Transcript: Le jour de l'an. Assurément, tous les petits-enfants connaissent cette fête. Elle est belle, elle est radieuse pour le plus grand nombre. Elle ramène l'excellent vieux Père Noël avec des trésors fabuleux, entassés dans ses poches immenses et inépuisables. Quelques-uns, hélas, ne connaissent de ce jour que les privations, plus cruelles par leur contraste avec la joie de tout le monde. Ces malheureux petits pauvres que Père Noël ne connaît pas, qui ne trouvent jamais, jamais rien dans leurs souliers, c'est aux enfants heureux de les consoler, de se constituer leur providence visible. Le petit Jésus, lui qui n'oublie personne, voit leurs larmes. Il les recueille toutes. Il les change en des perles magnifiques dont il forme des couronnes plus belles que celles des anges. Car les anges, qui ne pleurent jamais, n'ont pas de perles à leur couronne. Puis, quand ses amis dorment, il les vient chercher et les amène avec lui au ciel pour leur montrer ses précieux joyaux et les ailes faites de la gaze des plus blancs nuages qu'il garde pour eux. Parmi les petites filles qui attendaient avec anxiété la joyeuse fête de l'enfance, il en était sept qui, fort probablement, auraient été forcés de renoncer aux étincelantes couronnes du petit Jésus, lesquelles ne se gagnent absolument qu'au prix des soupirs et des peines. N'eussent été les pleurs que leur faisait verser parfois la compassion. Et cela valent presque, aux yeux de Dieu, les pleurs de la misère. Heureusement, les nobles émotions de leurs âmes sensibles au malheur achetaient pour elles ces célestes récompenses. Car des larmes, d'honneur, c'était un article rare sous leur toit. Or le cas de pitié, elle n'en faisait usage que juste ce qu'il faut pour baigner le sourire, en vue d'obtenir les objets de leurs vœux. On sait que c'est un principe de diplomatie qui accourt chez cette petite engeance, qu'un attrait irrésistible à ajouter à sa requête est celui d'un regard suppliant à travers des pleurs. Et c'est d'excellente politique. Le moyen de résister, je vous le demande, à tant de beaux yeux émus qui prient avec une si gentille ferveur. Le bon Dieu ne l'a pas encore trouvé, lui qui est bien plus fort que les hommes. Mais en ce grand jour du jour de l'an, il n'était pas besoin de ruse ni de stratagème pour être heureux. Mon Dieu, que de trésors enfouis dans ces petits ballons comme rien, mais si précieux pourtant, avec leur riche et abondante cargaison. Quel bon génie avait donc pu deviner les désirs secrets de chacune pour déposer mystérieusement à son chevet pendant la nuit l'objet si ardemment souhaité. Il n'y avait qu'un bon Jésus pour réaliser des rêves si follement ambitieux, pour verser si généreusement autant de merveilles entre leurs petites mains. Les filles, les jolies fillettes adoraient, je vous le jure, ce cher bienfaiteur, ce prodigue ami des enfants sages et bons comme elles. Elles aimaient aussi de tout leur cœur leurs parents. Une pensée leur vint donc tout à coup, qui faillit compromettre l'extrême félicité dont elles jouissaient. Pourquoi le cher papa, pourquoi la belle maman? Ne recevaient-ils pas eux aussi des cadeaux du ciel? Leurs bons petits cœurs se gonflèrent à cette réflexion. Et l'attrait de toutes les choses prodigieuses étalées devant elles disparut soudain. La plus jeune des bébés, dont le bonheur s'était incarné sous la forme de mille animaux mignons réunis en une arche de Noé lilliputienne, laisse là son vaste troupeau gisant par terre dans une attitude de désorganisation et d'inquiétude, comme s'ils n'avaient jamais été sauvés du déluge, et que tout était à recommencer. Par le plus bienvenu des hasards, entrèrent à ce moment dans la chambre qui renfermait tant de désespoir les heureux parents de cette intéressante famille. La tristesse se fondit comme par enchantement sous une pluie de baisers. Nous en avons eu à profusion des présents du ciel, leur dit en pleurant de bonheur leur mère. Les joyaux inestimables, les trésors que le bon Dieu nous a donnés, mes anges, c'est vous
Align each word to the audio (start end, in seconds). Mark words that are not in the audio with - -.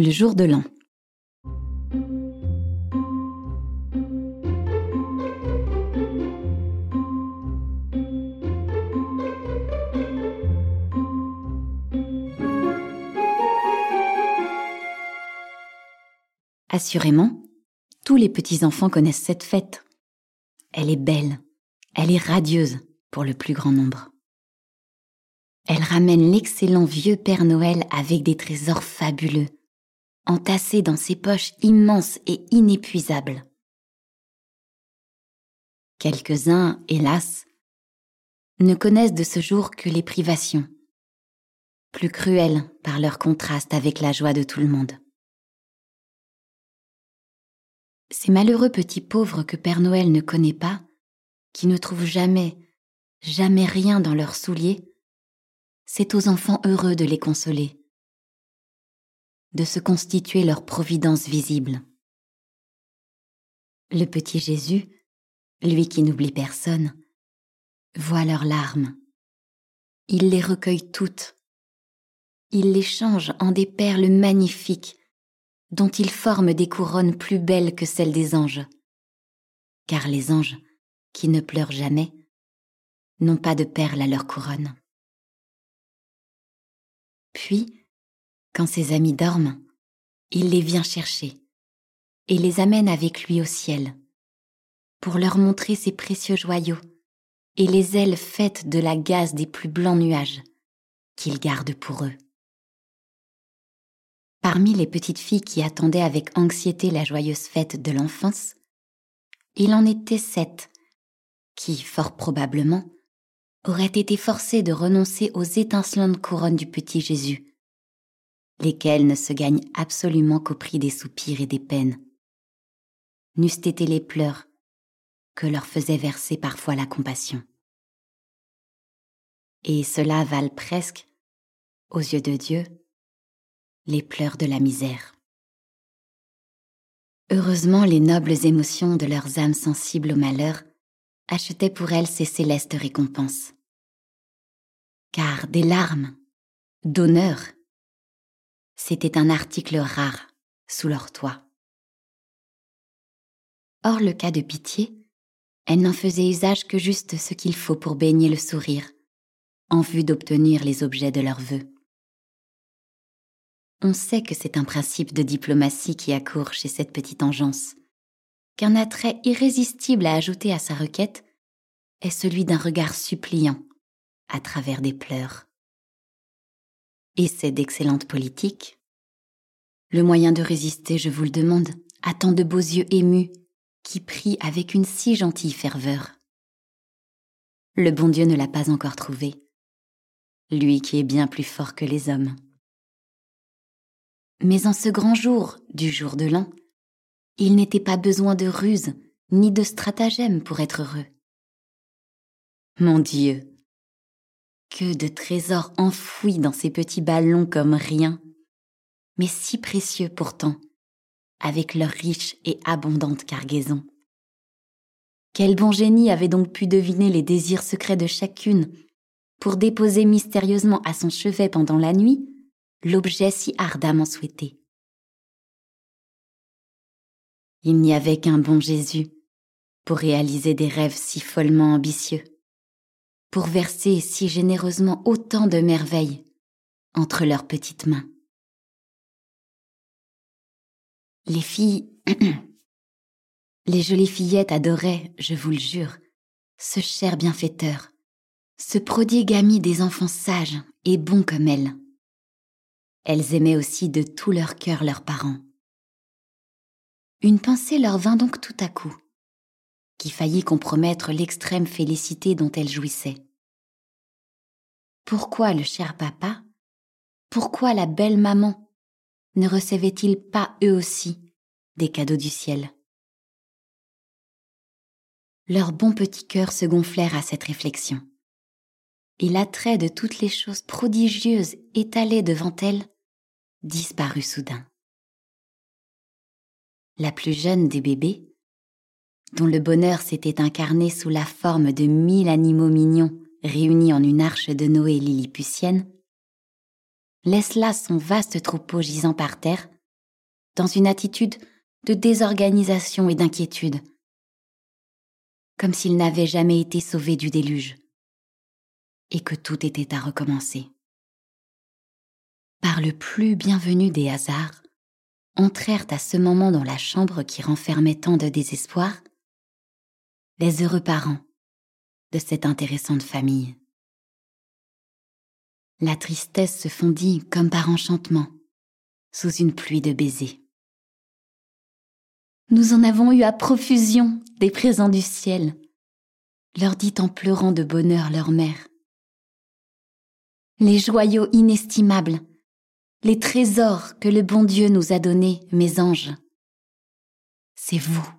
Le 0.00 0.12
jour 0.12 0.36
de 0.36 0.44
l'an. 0.44 0.62
Assurément, 16.68 17.42
tous 18.04 18.14
les 18.14 18.28
petits-enfants 18.28 18.88
connaissent 18.88 19.16
cette 19.16 19.42
fête. 19.42 19.84
Elle 20.72 20.90
est 20.90 20.96
belle, 20.96 21.40
elle 21.96 22.12
est 22.12 22.22
radieuse 22.22 22.78
pour 23.10 23.24
le 23.24 23.34
plus 23.34 23.52
grand 23.52 23.72
nombre. 23.72 24.12
Elle 25.66 25.82
ramène 25.82 26.30
l'excellent 26.30 26.84
vieux 26.84 27.16
Père 27.16 27.44
Noël 27.44 27.82
avec 27.90 28.22
des 28.22 28.36
trésors 28.36 28.84
fabuleux, 28.84 29.48
entassés 30.28 30.82
dans 30.82 30.96
ses 30.96 31.16
poches 31.16 31.54
immenses 31.62 32.18
et 32.26 32.44
inépuisables. 32.50 33.44
Quelques-uns, 35.98 36.84
hélas, 36.86 37.46
ne 38.60 38.74
connaissent 38.74 39.14
de 39.14 39.24
ce 39.24 39.40
jour 39.40 39.70
que 39.70 39.88
les 39.88 40.02
privations, 40.02 40.68
plus 41.92 42.10
cruelles 42.10 42.70
par 42.84 43.00
leur 43.00 43.18
contraste 43.18 43.74
avec 43.74 44.00
la 44.00 44.12
joie 44.12 44.32
de 44.32 44.42
tout 44.42 44.60
le 44.60 44.68
monde. 44.68 44.92
Ces 48.10 48.30
malheureux 48.30 48.70
petits 48.70 49.00
pauvres 49.00 49.42
que 49.42 49.56
Père 49.56 49.80
Noël 49.80 50.12
ne 50.12 50.20
connaît 50.20 50.54
pas, 50.54 50.82
qui 51.52 51.66
ne 51.66 51.76
trouvent 51.76 52.04
jamais, 52.04 52.56
jamais 53.22 53.66
rien 53.66 54.00
dans 54.00 54.14
leurs 54.14 54.34
souliers, 54.34 54.84
c'est 55.86 56.14
aux 56.14 56.28
enfants 56.28 56.60
heureux 56.64 56.94
de 56.94 57.04
les 57.04 57.18
consoler, 57.18 57.77
de 59.52 59.64
se 59.64 59.80
constituer 59.80 60.44
leur 60.44 60.64
providence 60.64 61.26
visible. 61.26 61.82
Le 63.90 64.04
petit 64.04 64.38
Jésus, 64.38 64.88
lui 65.62 65.88
qui 65.88 66.02
n'oublie 66.02 66.32
personne, 66.32 66.92
voit 67.96 68.24
leurs 68.24 68.44
larmes. 68.44 68.96
Il 70.08 70.28
les 70.30 70.40
recueille 70.40 70.90
toutes. 70.90 71.36
Il 72.50 72.72
les 72.72 72.82
change 72.82 73.32
en 73.40 73.52
des 73.52 73.66
perles 73.66 74.10
magnifiques 74.10 74.96
dont 75.70 75.88
il 75.88 76.10
forme 76.10 76.54
des 76.54 76.68
couronnes 76.68 77.16
plus 77.16 77.38
belles 77.38 77.74
que 77.74 77.86
celles 77.86 78.12
des 78.12 78.34
anges. 78.34 78.66
Car 79.86 80.08
les 80.08 80.30
anges, 80.32 80.56
qui 81.12 81.28
ne 81.28 81.40
pleurent 81.40 81.72
jamais, 81.72 82.12
n'ont 83.20 83.36
pas 83.36 83.54
de 83.54 83.64
perles 83.64 84.02
à 84.02 84.06
leur 84.06 84.26
couronne. 84.26 84.74
Puis, 87.32 87.77
quand 88.58 88.66
ses 88.66 88.92
amis 88.92 89.12
dorment, 89.12 89.56
il 90.32 90.50
les 90.50 90.60
vient 90.60 90.82
chercher 90.82 91.40
et 92.26 92.36
les 92.36 92.58
amène 92.58 92.88
avec 92.88 93.28
lui 93.28 93.40
au 93.40 93.44
ciel 93.44 93.94
pour 95.00 95.18
leur 95.18 95.38
montrer 95.38 95.76
ses 95.76 95.92
précieux 95.92 96.34
joyaux 96.34 96.80
et 97.56 97.68
les 97.68 97.96
ailes 97.96 98.16
faites 98.16 98.68
de 98.68 98.80
la 98.80 98.96
gaze 98.96 99.32
des 99.34 99.46
plus 99.46 99.68
blancs 99.68 99.96
nuages 99.96 100.42
qu'il 101.14 101.38
garde 101.38 101.72
pour 101.74 102.04
eux. 102.04 102.12
Parmi 104.40 104.74
les 104.74 104.88
petites 104.88 105.20
filles 105.20 105.40
qui 105.40 105.62
attendaient 105.62 106.02
avec 106.02 106.36
anxiété 106.36 106.90
la 106.90 107.04
joyeuse 107.04 107.46
fête 107.46 107.80
de 107.80 107.92
l'enfance, 107.92 108.56
il 109.54 109.72
en 109.72 109.86
était 109.86 110.18
sept 110.18 110.68
qui, 111.54 111.80
fort 111.80 112.16
probablement, 112.16 112.90
auraient 113.64 113.86
été 113.86 114.16
forcés 114.16 114.64
de 114.64 114.72
renoncer 114.72 115.30
aux 115.34 115.44
étincelantes 115.44 116.20
couronnes 116.20 116.56
du 116.56 116.66
petit 116.66 117.00
Jésus, 117.00 117.47
lesquelles 118.60 119.06
ne 119.06 119.14
se 119.14 119.32
gagnent 119.32 119.64
absolument 119.74 120.40
qu'au 120.40 120.54
prix 120.54 120.78
des 120.78 120.90
soupirs 120.90 121.40
et 121.40 121.46
des 121.46 121.60
peines. 121.60 121.98
N'eussent 123.36 123.66
été 123.66 123.86
les 123.86 124.00
pleurs 124.00 124.48
que 125.34 125.46
leur 125.46 125.66
faisait 125.66 125.96
verser 125.96 126.36
parfois 126.36 126.74
la 126.74 126.86
compassion. 126.86 127.42
Et 129.64 129.84
cela 129.84 130.24
valent 130.24 130.48
presque, 130.48 131.06
aux 131.90 132.00
yeux 132.00 132.20
de 132.20 132.36
Dieu, 132.36 132.64
les 133.86 134.02
pleurs 134.02 134.36
de 134.36 134.46
la 134.46 134.60
misère. 134.60 135.14
Heureusement, 137.30 137.84
les 137.84 138.00
nobles 138.00 138.46
émotions 138.46 138.96
de 138.96 139.06
leurs 139.06 139.38
âmes 139.38 139.54
sensibles 139.54 140.12
au 140.12 140.16
malheur 140.16 140.62
achetaient 141.28 141.70
pour 141.70 141.92
elles 141.92 142.06
ces 142.06 142.24
célestes 142.24 142.74
récompenses. 142.74 143.52
Car 145.12 145.46
des 145.46 145.62
larmes, 145.62 146.16
d'honneur, 146.84 147.38
c'était 148.88 149.18
un 149.18 149.28
article 149.28 149.76
rare 149.76 150.28
sous 150.66 150.88
leur 150.88 151.12
toit. 151.12 151.42
Or 153.84 154.00
le 154.00 154.14
cas 154.14 154.30
de 154.30 154.40
pitié, 154.40 154.96
elle 155.66 155.82
n'en 155.82 155.92
faisait 155.92 156.26
usage 156.26 156.66
que 156.66 156.78
juste 156.78 157.18
ce 157.18 157.34
qu'il 157.34 157.54
faut 157.54 157.76
pour 157.76 157.96
baigner 157.96 158.30
le 158.30 158.36
sourire, 158.36 158.90
en 159.68 159.82
vue 159.82 160.04
d'obtenir 160.04 160.64
les 160.64 160.82
objets 160.82 161.12
de 161.12 161.20
leurs 161.20 161.38
vœux. 161.38 161.70
On 163.82 163.92
sait 163.92 164.22
que 164.22 164.34
c'est 164.34 164.56
un 164.56 164.64
principe 164.64 165.12
de 165.12 165.22
diplomatie 165.22 165.94
qui 165.94 166.14
accourt 166.14 166.54
chez 166.54 166.68
cette 166.68 166.94
petite 166.94 167.22
engeance, 167.22 167.74
qu'un 168.56 168.74
attrait 168.74 169.20
irrésistible 169.22 170.06
à 170.06 170.14
ajouter 170.14 170.50
à 170.50 170.58
sa 170.58 170.74
requête 170.74 171.26
est 172.00 172.08
celui 172.08 172.46
d'un 172.46 172.56
regard 172.56 172.94
suppliant 172.94 173.62
à 174.28 174.40
travers 174.40 174.80
des 174.80 174.94
pleurs. 174.94 175.46
Et 177.16 177.28
c'est 177.28 177.52
d'excellente 177.52 178.06
politique. 178.06 178.77
Le 179.90 180.02
moyen 180.02 180.32
de 180.32 180.42
résister, 180.42 180.98
je 180.98 181.08
vous 181.08 181.24
le 181.24 181.30
demande, 181.30 181.70
à 182.02 182.12
tant 182.12 182.32
de 182.32 182.42
beaux 182.42 182.58
yeux 182.58 182.86
émus 182.92 183.30
qui 183.82 184.00
prient 184.00 184.36
avec 184.40 184.74
une 184.74 184.84
si 184.84 185.16
gentille 185.16 185.52
ferveur. 185.52 186.12
Le 187.74 187.90
bon 187.90 188.08
Dieu 188.08 188.26
ne 188.26 188.36
l'a 188.36 188.48
pas 188.48 188.70
encore 188.70 188.96
trouvé, 188.96 189.34
lui 190.50 190.80
qui 190.82 190.98
est 190.98 191.04
bien 191.04 191.26
plus 191.26 191.44
fort 191.44 191.74
que 191.74 191.86
les 191.86 192.10
hommes. 192.10 192.36
Mais 194.42 194.66
en 194.66 194.72
ce 194.72 194.90
grand 194.90 195.14
jour 195.14 195.58
du 195.72 195.90
jour 195.90 196.16
de 196.16 196.26
l'an, 196.26 196.50
il 197.38 197.56
n'était 197.56 197.80
pas 197.80 197.96
besoin 197.96 198.34
de 198.34 198.46
ruse 198.46 198.92
ni 199.30 199.50
de 199.50 199.62
stratagème 199.62 200.42
pour 200.42 200.60
être 200.60 200.82
heureux. 200.82 201.06
Mon 202.78 202.98
Dieu, 202.98 203.42
que 204.70 204.94
de 204.94 205.08
trésors 205.08 205.72
enfouis 205.78 206.38
dans 206.38 206.52
ces 206.52 206.70
petits 206.70 207.00
ballons 207.00 207.46
comme 207.46 207.74
rien, 207.74 208.20
mais 209.18 209.26
si 209.26 209.58
précieux 209.58 210.08
pourtant, 210.08 210.56
avec 211.40 211.74
leur 211.74 211.90
riche 211.90 212.36
et 212.44 212.58
abondante 212.64 213.24
cargaison. 213.24 213.84
Quel 215.32 215.54
bon 215.54 215.70
génie 215.70 216.10
avait 216.10 216.28
donc 216.28 216.52
pu 216.52 216.66
deviner 216.66 217.10
les 217.10 217.22
désirs 217.22 217.62
secrets 217.62 217.96
de 217.96 218.06
chacune 218.06 218.72
pour 219.40 219.56
déposer 219.56 220.04
mystérieusement 220.04 220.80
à 220.82 220.92
son 220.92 221.10
chevet 221.10 221.48
pendant 221.48 221.78
la 221.78 221.92
nuit 221.92 222.28
l'objet 222.84 223.30
si 223.30 223.54
ardemment 223.58 224.04
souhaité. 224.04 224.58
Il 227.62 227.80
n'y 227.80 227.92
avait 227.92 228.18
qu'un 228.18 228.38
bon 228.38 228.60
Jésus 228.60 229.08
pour 229.84 229.98
réaliser 229.98 230.54
des 230.54 230.68
rêves 230.68 230.96
si 230.96 231.18
follement 231.20 231.74
ambitieux, 231.74 232.22
pour 233.30 233.46
verser 233.46 234.00
si 234.00 234.28
généreusement 234.28 235.02
autant 235.06 235.46
de 235.46 235.58
merveilles 235.58 236.24
entre 236.94 237.24
leurs 237.24 237.46
petites 237.46 237.86
mains. 237.86 238.08
Les 241.28 241.42
filles, 241.42 241.90
les 243.66 243.82
jolies 243.82 244.06
fillettes 244.06 244.50
adoraient, 244.50 245.12
je 245.18 245.34
vous 245.34 245.50
le 245.50 245.58
jure, 245.58 245.98
ce 246.56 246.80
cher 246.80 247.18
bienfaiteur, 247.18 247.90
ce 248.56 248.78
prodigue 248.78 249.34
ami 249.34 249.60
des 249.60 249.82
enfants 249.82 250.08
sages 250.08 250.56
et 250.86 250.96
bons 250.96 251.22
comme 251.22 251.46
elles. 251.46 251.74
Elles 253.04 253.34
aimaient 253.34 253.56
aussi 253.56 253.90
de 253.90 254.02
tout 254.02 254.32
leur 254.32 254.56
cœur 254.56 254.84
leurs 254.84 255.04
parents. 255.04 255.36
Une 257.20 257.40
pensée 257.40 257.78
leur 257.78 257.98
vint 257.98 258.16
donc 258.16 258.40
tout 258.40 258.56
à 258.60 258.68
coup, 258.68 258.96
qui 259.98 260.08
faillit 260.08 260.44
compromettre 260.44 261.12
l'extrême 261.12 261.66
félicité 261.66 262.36
dont 262.36 262.50
elles 262.52 262.70
jouissaient. 262.70 263.22
Pourquoi 265.04 265.52
le 265.52 265.62
cher 265.62 265.94
papa, 265.94 266.42
pourquoi 267.28 267.74
la 267.74 267.84
belle 267.84 268.16
maman? 268.16 268.67
Ne 269.38 269.48
recevaient-ils 269.48 270.16
pas 270.16 270.56
eux 270.64 270.72
aussi 270.72 271.18
des 271.76 271.88
cadeaux 271.90 272.16
du 272.16 272.28
ciel? 272.28 272.70
Leurs 275.46 275.72
bons 275.72 275.92
petits 275.92 276.26
cœurs 276.26 276.52
se 276.52 276.66
gonflèrent 276.66 277.14
à 277.14 277.22
cette 277.22 277.44
réflexion. 277.44 278.00
Et 279.20 279.28
l'attrait 279.28 279.78
de 279.78 279.88
toutes 279.88 280.18
les 280.18 280.28
choses 280.28 280.62
prodigieuses 280.62 281.56
étalées 281.74 282.22
devant 282.22 282.54
elles 282.60 282.84
disparut 283.62 284.22
soudain. 284.22 284.66
La 286.98 287.12
plus 287.12 287.32
jeune 287.32 287.68
des 287.68 287.80
bébés, 287.80 288.28
dont 289.34 289.46
le 289.46 289.60
bonheur 289.60 290.00
s'était 290.00 290.40
incarné 290.40 290.90
sous 290.90 291.10
la 291.10 291.24
forme 291.24 291.72
de 291.72 291.84
mille 291.84 292.28
animaux 292.28 292.68
mignons 292.68 293.16
réunis 293.44 293.92
en 293.92 294.02
une 294.02 294.20
arche 294.20 294.50
de 294.50 294.66
Noé 294.66 294.98
lilliputienne, 294.98 295.88
laisse 297.24 297.54
là 297.54 297.72
son 297.72 297.96
vaste 297.96 298.42
troupeau 298.42 298.80
gisant 298.80 299.14
par 299.14 299.40
terre 299.40 299.68
dans 300.56 300.66
une 300.66 300.86
attitude 300.86 301.36
de 301.86 301.94
désorganisation 301.94 303.08
et 303.08 303.14
d'inquiétude, 303.14 303.80
comme 305.58 305.74
s'ils 305.74 305.96
n'avaient 305.96 306.26
jamais 306.26 306.60
été 306.60 306.80
sauvés 306.80 307.16
du 307.16 307.30
déluge, 307.30 307.76
et 309.10 309.20
que 309.20 309.34
tout 309.34 309.64
était 309.64 309.94
à 309.94 310.00
recommencer. 310.00 310.68
Par 312.60 312.80
le 312.80 312.92
plus 312.92 313.36
bienvenu 313.36 313.90
des 313.90 314.08
hasards, 314.08 314.62
entrèrent 315.36 315.86
à 315.90 315.98
ce 315.98 316.16
moment 316.16 316.50
dans 316.50 316.64
la 316.64 316.76
chambre 316.76 317.22
qui 317.22 317.42
renfermait 317.42 317.94
tant 317.94 318.16
de 318.16 318.28
désespoir 318.28 318.92
les 320.38 320.62
heureux 320.62 320.80
parents 320.80 321.18
de 322.12 322.18
cette 322.18 322.46
intéressante 322.46 323.02
famille. 323.02 323.56
La 325.80 325.94
tristesse 325.94 326.60
se 326.60 326.68
fondit 326.68 327.20
comme 327.30 327.50
par 327.50 327.70
enchantement 327.70 328.26
sous 329.12 329.30
une 329.30 329.54
pluie 329.54 329.80
de 329.80 329.92
baisers. 329.92 330.40
Nous 332.50 332.72
en 332.72 332.82
avons 332.82 333.12
eu 333.12 333.22
à 333.22 333.32
profusion 333.32 334.20
des 334.40 334.50
présents 334.50 334.88
du 334.88 335.02
ciel, 335.02 335.54
leur 336.58 336.76
dit 336.76 336.94
en 336.98 337.08
pleurant 337.08 337.52
de 337.52 337.62
bonheur 337.62 338.10
leur 338.10 338.30
mère. 338.30 338.68
Les 340.58 340.78
joyaux 340.78 341.28
inestimables, 341.32 342.20
les 343.04 343.18
trésors 343.18 343.98
que 343.98 344.08
le 344.08 344.22
bon 344.22 344.42
Dieu 344.44 344.68
nous 344.68 344.92
a 344.92 344.98
donnés, 344.98 345.40
mes 345.52 345.78
anges, 345.78 346.10
c'est 347.54 347.78
vous 347.78 348.17